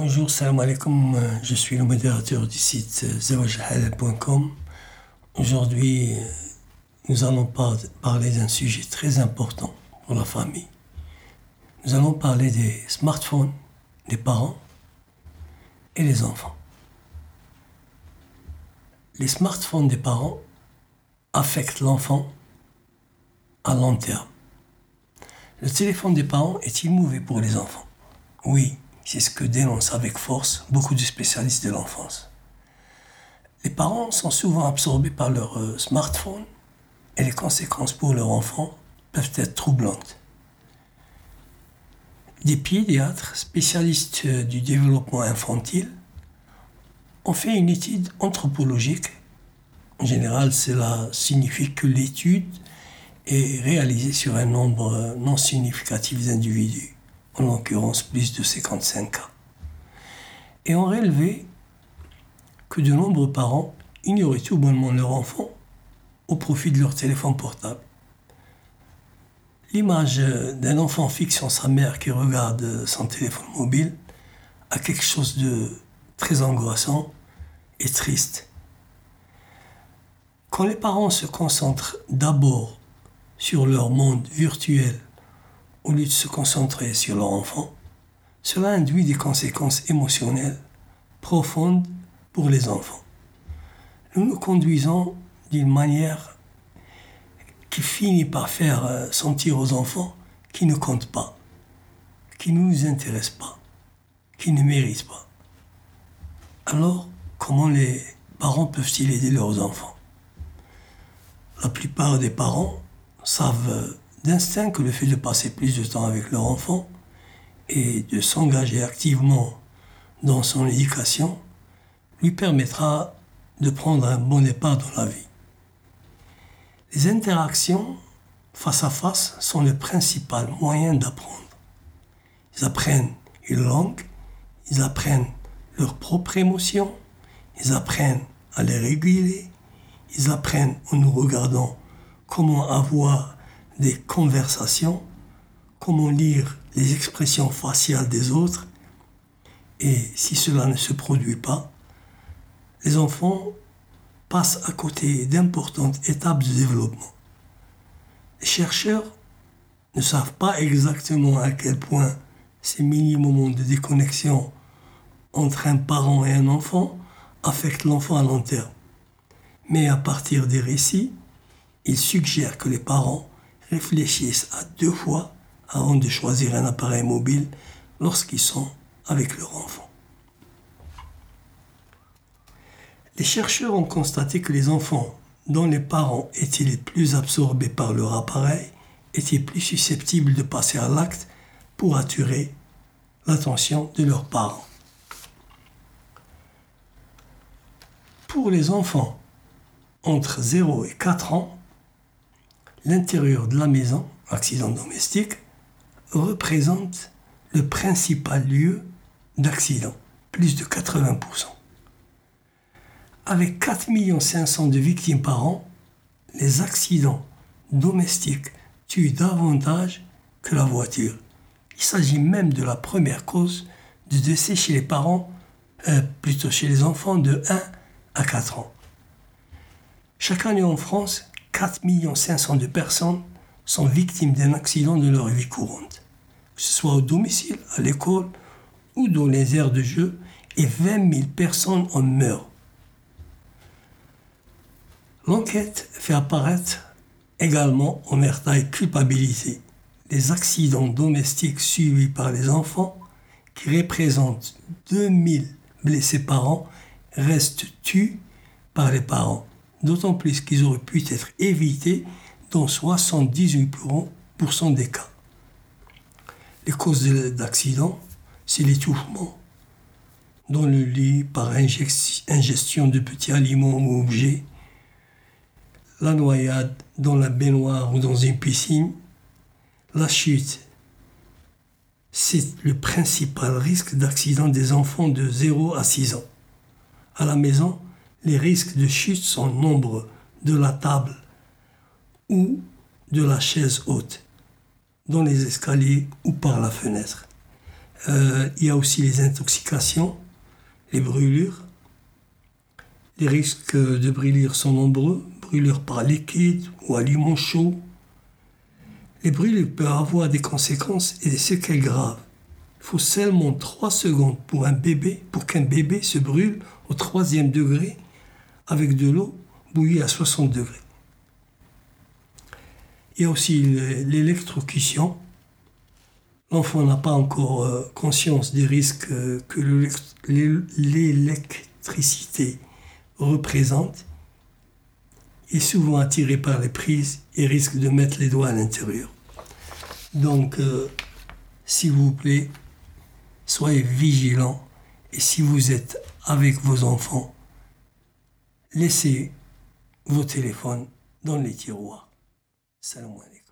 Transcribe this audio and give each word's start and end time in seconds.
Bonjour, 0.00 0.30
salam 0.30 0.60
alaikum. 0.60 1.20
Je 1.42 1.56
suis 1.56 1.76
le 1.76 1.82
modérateur 1.82 2.46
du 2.46 2.56
site 2.56 3.04
zawajhalal.com. 3.18 4.52
Aujourd'hui, 5.34 6.14
nous 7.08 7.24
allons 7.24 7.52
parler 8.00 8.30
d'un 8.30 8.46
sujet 8.46 8.84
très 8.88 9.18
important 9.18 9.74
pour 10.06 10.14
la 10.14 10.24
famille. 10.24 10.68
Nous 11.84 11.96
allons 11.96 12.12
parler 12.12 12.52
des 12.52 12.80
smartphones 12.86 13.50
des 14.08 14.16
parents 14.16 14.56
et 15.96 16.04
les 16.04 16.22
enfants. 16.22 16.54
Les 19.18 19.26
smartphones 19.26 19.88
des 19.88 19.96
parents 19.96 20.38
affectent 21.32 21.80
l'enfant 21.80 22.30
à 23.64 23.74
long 23.74 23.96
terme. 23.96 24.28
Le 25.60 25.68
téléphone 25.68 26.14
des 26.14 26.22
parents 26.22 26.60
est-il 26.60 26.92
mauvais 26.92 27.18
pour 27.18 27.40
les 27.40 27.56
enfants? 27.56 27.86
Oui, 28.44 28.76
c'est 29.08 29.20
ce 29.20 29.30
que 29.30 29.44
dénoncent 29.44 29.94
avec 29.94 30.18
force 30.18 30.66
beaucoup 30.68 30.94
de 30.94 31.00
spécialistes 31.00 31.64
de 31.64 31.70
l'enfance. 31.70 32.28
Les 33.64 33.70
parents 33.70 34.10
sont 34.10 34.30
souvent 34.30 34.66
absorbés 34.66 35.08
par 35.08 35.30
leur 35.30 35.58
euh, 35.58 35.78
smartphone 35.78 36.44
et 37.16 37.24
les 37.24 37.30
conséquences 37.30 37.94
pour 37.94 38.12
leur 38.12 38.28
enfant 38.28 38.76
peuvent 39.12 39.30
être 39.36 39.54
troublantes. 39.54 40.18
Des 42.44 42.58
pédiatres 42.58 43.34
spécialistes 43.34 44.24
euh, 44.26 44.44
du 44.44 44.60
développement 44.60 45.22
infantile 45.22 45.90
ont 47.24 47.32
fait 47.32 47.56
une 47.56 47.70
étude 47.70 48.10
anthropologique. 48.20 49.06
En 50.00 50.04
général, 50.04 50.52
cela 50.52 51.08
signifie 51.12 51.72
que 51.72 51.86
l'étude 51.86 52.54
est 53.26 53.62
réalisée 53.62 54.12
sur 54.12 54.36
un 54.36 54.44
nombre 54.44 54.92
euh, 54.92 55.14
non 55.14 55.38
significatif 55.38 56.26
d'individus, 56.26 56.94
en 57.40 57.46
l'occurrence 57.46 58.02
plus 58.02 58.32
de 58.34 58.42
55 58.42 59.10
cas, 59.10 59.28
et 60.66 60.74
ont 60.74 60.86
relevé 60.86 61.46
que 62.68 62.80
de 62.80 62.92
nombreux 62.92 63.32
parents 63.32 63.74
ignoraient 64.04 64.40
tout 64.40 64.58
bonnement 64.58 64.92
leur 64.92 65.12
enfant 65.12 65.50
au 66.28 66.36
profit 66.36 66.70
de 66.70 66.80
leur 66.80 66.94
téléphone 66.94 67.36
portable. 67.36 67.80
L'image 69.72 70.18
d'un 70.18 70.78
enfant 70.78 71.08
fixant 71.08 71.48
sa 71.48 71.68
mère 71.68 71.98
qui 71.98 72.10
regarde 72.10 72.86
son 72.86 73.06
téléphone 73.06 73.46
mobile 73.56 73.94
a 74.70 74.78
quelque 74.78 75.02
chose 75.02 75.36
de 75.38 75.70
très 76.16 76.42
angoissant 76.42 77.12
et 77.80 77.88
triste. 77.88 78.48
Quand 80.50 80.64
les 80.64 80.76
parents 80.76 81.10
se 81.10 81.26
concentrent 81.26 81.98
d'abord 82.08 82.78
sur 83.36 83.66
leur 83.66 83.90
monde 83.90 84.26
virtuel 84.28 84.98
au 85.88 85.92
lieu 85.92 86.04
de 86.04 86.10
se 86.10 86.28
concentrer 86.28 86.92
sur 86.92 87.16
leur 87.16 87.32
enfant, 87.32 87.72
cela 88.42 88.68
induit 88.72 89.04
des 89.04 89.14
conséquences 89.14 89.88
émotionnelles 89.88 90.60
profondes 91.22 91.86
pour 92.30 92.50
les 92.50 92.68
enfants. 92.68 93.02
Nous 94.14 94.26
nous 94.26 94.38
conduisons 94.38 95.14
d'une 95.50 95.72
manière 95.72 96.36
qui 97.70 97.80
finit 97.80 98.26
par 98.26 98.50
faire 98.50 98.84
euh, 98.84 99.10
sentir 99.12 99.58
aux 99.58 99.72
enfants 99.72 100.14
qu'ils 100.52 100.68
ne 100.68 100.74
comptent 100.74 101.10
pas, 101.10 101.38
qui 102.38 102.52
ne 102.52 102.60
nous 102.60 102.84
intéressent 102.84 103.38
pas, 103.38 103.58
qui 104.36 104.52
ne 104.52 104.62
méritent 104.62 105.08
pas. 105.08 105.26
Alors, 106.66 107.08
comment 107.38 107.68
les 107.68 108.04
parents 108.38 108.66
peuvent-ils 108.66 109.10
aider 109.10 109.30
leurs 109.30 109.62
enfants? 109.62 109.96
La 111.62 111.70
plupart 111.70 112.18
des 112.18 112.30
parents 112.30 112.82
savent 113.24 113.70
euh, 113.70 113.98
d'instinct 114.24 114.70
que 114.70 114.82
le 114.82 114.90
fait 114.90 115.06
de 115.06 115.16
passer 115.16 115.50
plus 115.50 115.78
de 115.78 115.84
temps 115.84 116.04
avec 116.04 116.30
leur 116.30 116.44
enfant 116.44 116.88
et 117.68 118.02
de 118.02 118.20
s'engager 118.20 118.82
activement 118.82 119.58
dans 120.22 120.42
son 120.42 120.66
éducation 120.66 121.38
lui 122.20 122.32
permettra 122.32 123.14
de 123.60 123.70
prendre 123.70 124.06
un 124.06 124.18
bon 124.18 124.40
départ 124.40 124.78
dans 124.78 125.02
la 125.02 125.06
vie. 125.06 125.26
Les 126.92 127.08
interactions 127.08 127.96
face 128.54 128.82
à 128.82 128.90
face 128.90 129.36
sont 129.40 129.62
le 129.62 129.76
principal 129.76 130.48
moyen 130.60 130.94
d'apprendre. 130.94 131.44
Ils 132.56 132.64
apprennent 132.64 133.12
une 133.48 133.62
langue, 133.62 134.00
ils 134.70 134.82
apprennent 134.82 135.26
leurs 135.76 135.94
propres 135.94 136.36
émotions, 136.38 136.92
ils 137.62 137.72
apprennent 137.72 138.20
à 138.54 138.62
les 138.62 138.78
réguler, 138.78 139.48
ils 140.16 140.30
apprennent 140.30 140.76
en 140.90 140.96
nous 140.96 141.12
regardant 141.12 141.76
comment 142.26 142.68
avoir 142.68 143.37
des 143.78 143.94
conversations, 143.94 145.02
comment 145.78 146.10
lire 146.10 146.58
les 146.74 146.94
expressions 146.94 147.50
faciales 147.50 148.08
des 148.08 148.30
autres. 148.30 148.66
Et 149.80 149.98
si 150.16 150.34
cela 150.34 150.66
ne 150.66 150.76
se 150.76 150.92
produit 150.92 151.36
pas, 151.36 151.70
les 152.84 152.96
enfants 152.96 153.52
passent 154.28 154.68
à 154.68 154.72
côté 154.72 155.26
d'importantes 155.26 156.08
étapes 156.08 156.42
de 156.42 156.52
développement. 156.52 157.12
Les 158.40 158.46
chercheurs 158.46 159.04
ne 159.94 160.00
savent 160.00 160.32
pas 160.34 160.60
exactement 160.60 161.38
à 161.38 161.50
quel 161.50 161.78
point 161.78 162.16
ces 162.60 162.82
mini-moments 162.82 163.50
de 163.50 163.62
déconnexion 163.62 164.52
entre 165.32 165.66
un 165.66 165.76
parent 165.76 166.24
et 166.24 166.32
un 166.32 166.48
enfant 166.48 166.98
affectent 167.42 167.84
l'enfant 167.84 168.16
à 168.16 168.22
long 168.22 168.40
terme. 168.40 168.70
Mais 169.70 169.88
à 169.88 169.96
partir 169.96 170.46
des 170.46 170.60
récits, 170.60 171.12
ils 171.84 171.98
suggèrent 171.98 172.58
que 172.58 172.68
les 172.68 172.78
parents 172.78 173.27
réfléchissent 173.70 174.48
à 174.52 174.64
deux 174.78 174.90
fois 174.90 175.32
avant 175.68 175.94
de 175.94 176.08
choisir 176.08 176.54
un 176.54 176.64
appareil 176.64 177.02
mobile 177.02 177.48
lorsqu'ils 178.00 178.38
sont 178.38 178.68
avec 179.06 179.36
leur 179.38 179.56
enfant. 179.56 179.88
Les 183.16 183.24
chercheurs 183.24 183.74
ont 183.74 183.84
constaté 183.84 184.40
que 184.40 184.52
les 184.52 184.68
enfants 184.68 185.18
dont 185.48 185.66
les 185.66 185.80
parents 185.80 186.30
étaient 186.34 186.64
les 186.64 186.76
plus 186.76 187.14
absorbés 187.14 187.68
par 187.68 187.92
leur 187.92 188.14
appareil 188.14 188.70
étaient 189.14 189.38
plus 189.38 189.60
susceptibles 189.60 190.34
de 190.34 190.42
passer 190.42 190.78
à 190.78 190.88
l'acte 190.88 191.26
pour 191.76 191.96
attirer 191.96 192.54
l'attention 193.26 193.90
de 193.96 194.04
leurs 194.04 194.24
parents. 194.24 194.66
Pour 198.28 198.50
les 198.50 198.70
enfants 198.70 199.18
entre 200.02 200.40
0 200.40 200.84
et 200.84 200.94
4 200.94 201.32
ans, 201.32 201.57
l'intérieur 202.84 203.48
de 203.48 203.58
la 203.58 203.66
maison, 203.66 204.06
accident 204.30 204.70
domestique, 204.70 205.38
représente 206.12 207.10
le 207.52 207.66
principal 207.66 208.46
lieu 208.46 208.82
d'accident, 209.36 209.94
plus 210.32 210.56
de 210.56 210.64
80% 210.64 211.48
avec 213.28 213.58
4 213.58 213.90
500 214.20 214.68
de 214.68 214.78
victimes 214.78 215.20
par 215.20 215.46
an, 215.46 215.68
les 216.34 216.62
accidents 216.62 217.24
domestiques 217.70 218.46
tuent 218.88 219.10
davantage 219.10 220.02
que 220.40 220.54
la 220.54 220.64
voiture. 220.64 221.14
Il 221.76 221.82
s'agit 221.82 222.18
même 222.18 222.52
de 222.52 222.64
la 222.64 222.74
première 222.74 223.26
cause 223.26 223.68
de 224.10 224.16
décès 224.16 224.56
chez 224.56 224.72
les 224.72 224.82
parents, 224.82 225.30
euh, 225.88 226.00
plutôt 226.22 226.50
chez 226.50 226.68
les 226.68 226.82
enfants 226.82 227.16
de 227.16 227.42
1 227.50 227.60
à 228.14 228.24
4 228.24 228.58
ans. 228.60 228.72
Chaque 230.18 230.46
année 230.46 230.62
en 230.62 230.78
France, 230.78 231.30
4 231.58 231.80
500 232.14 232.54
de 232.54 232.66
personnes 232.68 233.20
sont 233.64 233.86
victimes 233.86 234.32
d'un 234.32 234.52
accident 234.52 234.96
de 234.96 235.08
leur 235.08 235.26
vie 235.26 235.48
courante, 235.48 236.02
que 236.54 236.62
ce 236.62 236.72
soit 236.72 236.94
au 236.94 237.00
domicile, 237.00 237.58
à 237.76 237.80
l'école 237.80 238.28
ou 238.94 239.08
dans 239.08 239.26
les 239.26 239.56
aires 239.56 239.72
de 239.72 239.82
jeu, 239.82 240.16
et 240.56 240.66
20 240.66 241.12
000 241.12 241.26
personnes 241.34 241.88
en 241.94 242.02
meurent. 242.02 242.48
L'enquête 245.26 245.88
fait 245.90 246.14
apparaître 246.14 246.94
également 247.40 248.02
omerta 248.06 248.56
et 248.56 248.66
culpabilité 248.66 249.60
les 250.12 250.30
accidents 250.30 250.86
domestiques 250.86 251.58
suivis 251.58 252.08
par 252.08 252.30
les 252.30 252.48
enfants, 252.48 252.96
qui 253.56 253.76
représentent 253.76 254.56
2000 254.92 255.48
blessés 255.82 256.24
par 256.24 256.48
an, 256.48 256.68
restent 257.14 257.66
tués 257.82 258.16
par 258.74 258.92
les 258.92 259.00
parents, 259.00 259.47
d'autant 259.82 260.14
plus 260.14 260.40
qu'ils 260.40 260.64
auraient 260.64 260.78
pu 260.78 261.04
être 261.12 261.28
évités 261.38 262.04
dans 262.50 262.66
78% 262.66 264.74
des 264.74 264.88
cas. 264.88 265.08
Les 266.66 266.72
causes 266.72 267.06
d'accidents, 267.34 267.98
c'est 268.46 268.64
l'étouffement 268.64 269.38
dans 270.48 270.64
le 270.64 270.82
lit 270.82 271.24
par 271.24 271.50
ingestion 271.50 272.88
de 272.88 273.00
petits 273.00 273.32
aliments 273.32 273.76
ou 273.76 274.00
objets, 274.00 274.44
la 276.00 276.14
noyade 276.14 276.74
dans 276.96 277.16
la 277.16 277.28
baignoire 277.28 277.94
ou 277.94 277.98
dans 277.98 278.14
une 278.14 278.38
piscine, 278.38 278.92
la 279.94 280.08
chute, 280.08 280.60
c'est 282.12 282.64
le 282.64 282.74
principal 282.74 283.56
risque 283.56 283.94
d'accident 283.94 284.48
des 284.48 284.72
enfants 284.72 285.08
de 285.08 285.28
0 285.28 285.74
à 285.74 285.84
6 285.84 286.14
ans. 286.14 286.24
À 287.16 287.24
la 287.24 287.36
maison, 287.36 287.78
les 288.28 288.36
risques 288.36 288.76
de 288.76 288.86
chute 288.86 289.22
sont 289.22 289.50
nombreux 289.50 290.06
de 290.42 290.54
la 290.54 290.72
table 290.72 291.16
ou 292.28 292.60
de 293.10 293.24
la 293.24 293.40
chaise 293.40 293.82
haute, 293.86 294.22
dans 295.08 295.22
les 295.22 295.46
escaliers 295.46 296.06
ou 296.24 296.32
par 296.32 296.60
la 296.60 296.70
fenêtre. 296.70 297.26
Euh, 298.08 298.50
il 298.58 298.66
y 298.66 298.70
a 298.70 298.76
aussi 298.76 299.00
les 299.00 299.22
intoxications, 299.22 300.14
les 300.92 301.00
brûlures. 301.00 301.64
Les 303.18 303.28
risques 303.28 303.76
de 303.76 304.10
brûlure 304.10 304.54
sont 304.54 304.72
nombreux, 304.72 305.24
brûlures 305.40 305.80
par 305.80 306.04
liquide 306.04 306.66
ou 306.86 306.96
aliments 306.96 307.34
chauds. 307.34 307.80
Les 309.24 309.30
brûlures 309.30 309.74
peuvent 309.74 309.86
avoir 309.86 310.28
des 310.28 310.38
conséquences 310.38 311.16
et 311.22 311.30
des 311.30 311.38
séquelles 311.38 311.80
graves. 311.80 312.20
Il 312.80 312.84
faut 312.84 312.98
seulement 312.98 313.54
3 313.54 313.90
secondes 313.90 314.38
pour 314.46 314.66
un 314.66 314.72
bébé, 314.72 315.22
pour 315.32 315.46
qu'un 315.46 315.62
bébé 315.62 316.02
se 316.02 316.18
brûle 316.18 316.60
au 316.90 316.94
troisième 316.94 317.50
degré 317.50 317.96
avec 318.68 318.96
de 318.96 319.10
l'eau 319.10 319.34
bouillie 319.74 320.02
à 320.02 320.08
60 320.08 320.50
degrés. 320.50 320.74
Il 323.16 323.22
y 323.22 323.24
a 323.24 323.30
aussi 323.30 323.60
l'électrocution. 323.60 325.16
L'enfant 326.50 326.84
n'a 326.84 326.96
pas 326.96 327.10
encore 327.10 327.64
euh, 327.64 327.90
conscience 327.94 328.54
des 328.54 328.64
risques 328.64 329.10
euh, 329.10 329.40
que 329.48 329.60
l'électricité 330.28 332.58
représente. 333.18 334.06
Il 335.50 335.56
est 335.56 335.60
souvent 335.60 335.98
attiré 335.98 336.36
par 336.36 336.60
les 336.60 336.68
prises 336.68 337.22
et 337.34 337.46
risque 337.46 337.76
de 337.76 337.88
mettre 337.88 338.20
les 338.20 338.28
doigts 338.28 338.48
à 338.48 338.52
l'intérieur. 338.52 339.10
Donc, 340.14 340.58
euh, 340.58 340.88
s'il 341.66 341.92
vous 341.92 342.12
plaît, 342.12 342.48
soyez 343.44 343.82
vigilants 343.82 344.66
et 345.12 345.20
si 345.20 345.42
vous 345.42 345.72
êtes 345.72 345.98
avec 346.24 346.60
vos 346.62 346.84
enfants, 346.84 347.34
laissez 348.72 349.32
vos 350.06 350.24
téléphones 350.24 350.88
dans 351.24 351.38
les 351.38 351.54
tiroirs. 351.54 352.08
Salam 352.80 353.12
alaikum. 353.12 353.47